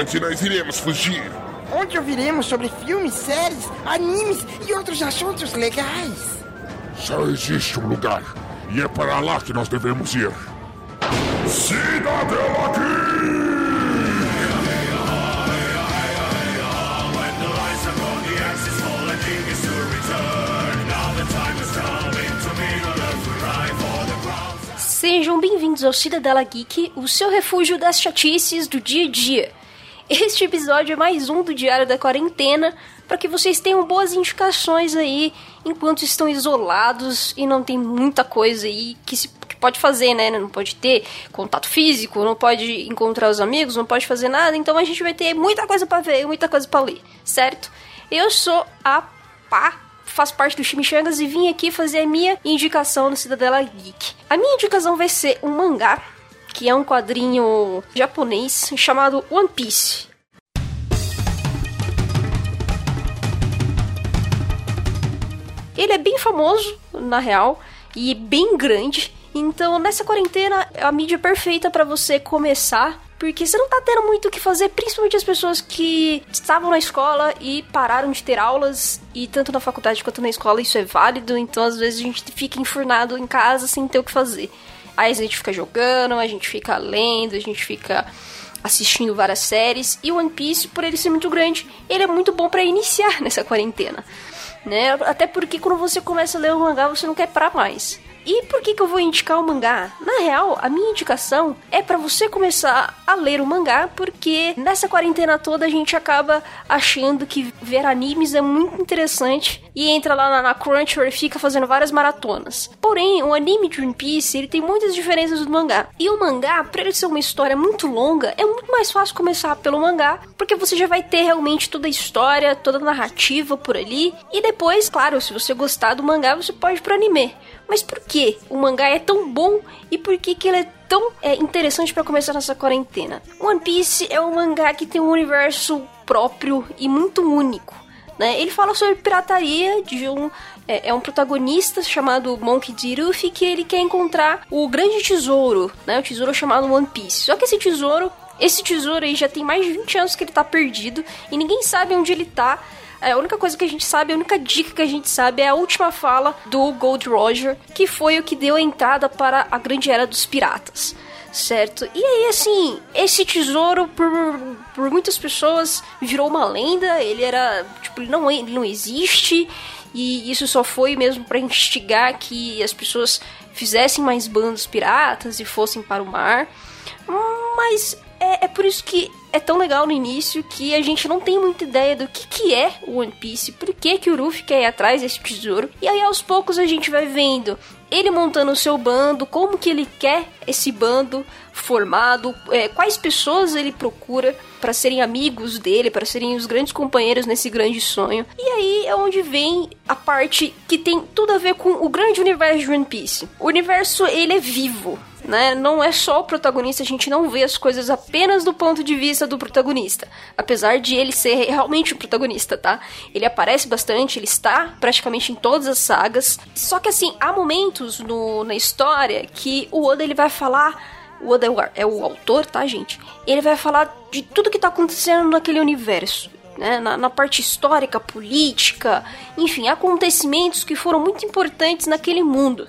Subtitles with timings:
[0.00, 1.30] onde nós iremos fugir.
[1.72, 6.40] Onde ouviremos sobre filmes, séries, animes e outros assuntos legais.
[6.96, 8.22] Só existe um lugar,
[8.70, 10.32] e é para lá que nós devemos ir.
[11.46, 13.20] Cidadela Geek!
[24.78, 29.59] Sejam bem-vindos ao Cidadela Geek, o seu refúgio das chatices do dia a dia.
[30.10, 34.96] Este episódio é mais um do Diário da Quarentena, para que vocês tenham boas indicações
[34.96, 35.32] aí
[35.64, 40.28] enquanto estão isolados e não tem muita coisa aí que se que pode fazer, né?
[40.30, 44.76] Não pode ter contato físico, não pode encontrar os amigos, não pode fazer nada, então
[44.76, 47.70] a gente vai ter muita coisa para ver, muita coisa para ler, certo?
[48.10, 49.02] Eu sou a
[49.48, 54.14] Pá faço parte do Chimichangas e vim aqui fazer a minha indicação no Cidadela Geek.
[54.28, 56.02] A minha indicação vai ser um mangá,
[56.52, 60.09] que é um quadrinho japonês chamado One Piece.
[65.90, 67.60] Ele é bem famoso, na real,
[67.96, 69.12] e bem grande.
[69.34, 74.06] Então, nessa quarentena, é a mídia perfeita para você começar porque você não tá tendo
[74.06, 78.38] muito o que fazer, principalmente as pessoas que estavam na escola e pararam de ter
[78.38, 82.02] aulas, e tanto na faculdade quanto na escola isso é válido, então às vezes a
[82.02, 84.50] gente fica enfurnado em casa sem ter o que fazer.
[84.96, 88.06] Aí a gente fica jogando, a gente fica lendo, a gente fica
[88.64, 92.48] assistindo várias séries, e One Piece, por ele ser muito grande, ele é muito bom
[92.48, 94.02] para iniciar nessa quarentena.
[94.64, 94.92] Né?
[94.92, 97.98] Até porque quando você começa a ler o mangá, você não quer parar mais.
[98.24, 99.92] E por que, que eu vou indicar o mangá?
[100.00, 104.88] Na real, a minha indicação é para você começar a ler o mangá, porque nessa
[104.88, 110.42] quarentena toda a gente acaba achando que ver animes é muito interessante e entra lá
[110.42, 112.70] na, Crunchyroll e fica fazendo várias maratonas.
[112.80, 115.88] Porém, o anime de One Piece ele tem muitas diferenças do mangá.
[115.98, 119.56] E o mangá, para ele ser uma história muito longa, é muito mais fácil começar
[119.56, 123.76] pelo mangá, porque você já vai ter realmente toda a história, toda a narrativa por
[123.76, 124.12] ali.
[124.32, 127.34] E depois, claro, se você gostar do mangá, você pode ir pro anime.
[127.68, 129.60] Mas por que o mangá é tão bom
[129.90, 133.22] e por que, que ele é tão é, interessante para começar nessa quarentena?
[133.38, 137.74] One Piece é um mangá que tem um universo próprio e muito único.
[138.18, 138.38] Né?
[138.40, 140.30] Ele fala sobre pirataria de um
[140.68, 143.02] é, é, um protagonista chamado Monkey D.
[143.02, 145.98] Luffy que ele quer encontrar o grande tesouro, né?
[145.98, 147.22] O tesouro chamado One Piece.
[147.22, 150.30] Só que esse tesouro, esse tesouro aí já tem mais de 20 anos que ele
[150.30, 152.62] tá perdido e ninguém sabe onde ele tá.
[153.00, 155.42] É, a única coisa que a gente sabe, a única dica que a gente sabe
[155.42, 159.46] é a última fala do Gold Roger, que foi o que deu a entrada para
[159.50, 160.94] a grande era dos piratas
[161.32, 161.88] certo?
[161.94, 164.10] E aí, assim, esse tesouro, por,
[164.74, 167.02] por muitas pessoas, virou uma lenda.
[167.02, 169.48] Ele era, tipo, ele não, ele não existe.
[169.92, 173.20] E isso só foi mesmo para instigar que as pessoas
[173.52, 176.48] fizessem mais bandos piratas e fossem para o mar.
[177.56, 177.96] Mas
[178.30, 181.38] é, é por isso que é tão legal no início que a gente não tem
[181.38, 184.62] muita ideia do que, que é o One Piece, por que, que o Ruffy quer
[184.62, 185.70] ir atrás desse tesouro.
[185.80, 187.58] E aí aos poucos a gente vai vendo
[187.90, 193.54] ele montando o seu bando, como que ele quer esse bando formado, é, quais pessoas
[193.54, 198.24] ele procura para serem amigos dele, para serem os grandes companheiros nesse grande sonho.
[198.38, 202.20] E aí é onde vem a parte que tem tudo a ver com o grande
[202.20, 203.28] universo de One Piece.
[203.40, 204.98] O universo ele é vivo,
[205.30, 205.54] né?
[205.54, 208.96] Não é só o protagonista, a gente não vê as coisas apenas do ponto de
[208.96, 210.08] vista do protagonista.
[210.36, 212.80] Apesar de ele ser realmente o protagonista, tá?
[213.14, 216.38] Ele aparece bastante, ele está praticamente em todas as sagas.
[216.52, 221.30] Só que assim, há momentos no, na história que o Oda ele vai falar o
[221.30, 222.98] Oda é o, é autor, tá, gente?
[223.26, 226.30] Ele vai falar de tudo que tá acontecendo naquele universo.
[226.58, 229.02] Né, na, na, parte histórica, política,
[229.38, 232.68] enfim, acontecimentos que foram muito importantes naquele mundo.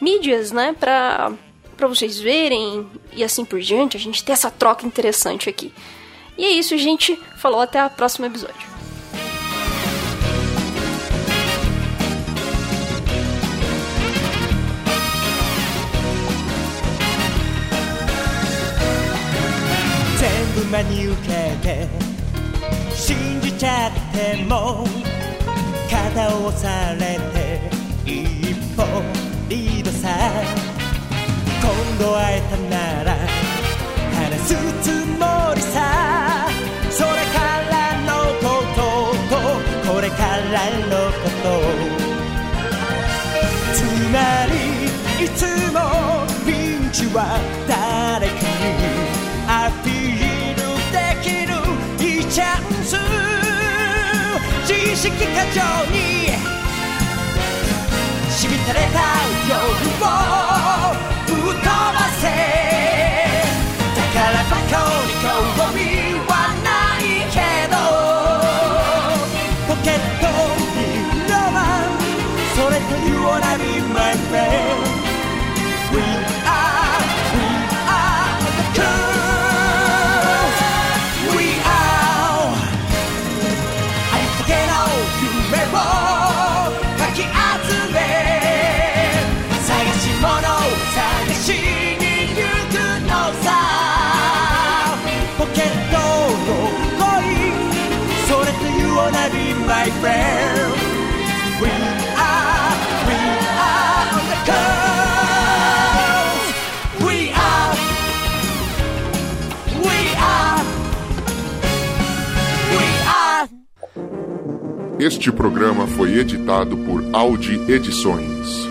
[0.00, 1.32] mídias, né, pra,
[1.76, 5.72] pra vocês verem e assim por diante, a gente ter essa troca interessante aqui.
[6.38, 7.18] E é isso, gente.
[7.36, 8.79] Falou, até o próximo episódio.
[20.82, 21.28] 真に受け
[21.62, 21.88] て
[22.94, 24.86] 信じちゃっても
[25.90, 27.60] 肩を押されて
[28.06, 29.02] 一歩
[29.48, 30.08] リードさ
[31.60, 33.16] 今度会えたなら
[34.14, 35.59] 話すつもり。
[52.30, 52.94] チャンス
[54.62, 55.60] 自意識過剰
[55.90, 56.30] に
[58.30, 58.98] しみたれた
[59.48, 60.06] 夜を
[61.26, 62.22] 吹っ飛ばせ。
[64.14, 64.54] 宝箱
[65.06, 65.26] に興
[65.74, 65.78] 味
[66.28, 66.32] は
[66.62, 66.68] な
[66.98, 67.02] い
[67.34, 67.36] け
[67.68, 67.74] ど
[69.66, 70.24] ポケット
[70.78, 70.80] に
[71.28, 71.90] ロマン
[72.54, 73.62] それと You wanna be
[73.92, 74.89] my friend
[99.70, 100.72] my friend
[101.62, 101.70] We
[102.28, 102.74] are,
[103.08, 103.18] we
[103.70, 106.46] are the girls
[107.06, 107.74] We are,
[109.86, 109.98] we
[110.32, 110.62] are,
[112.76, 113.44] we are
[114.98, 118.69] Este programa foi editado por Audi Edições.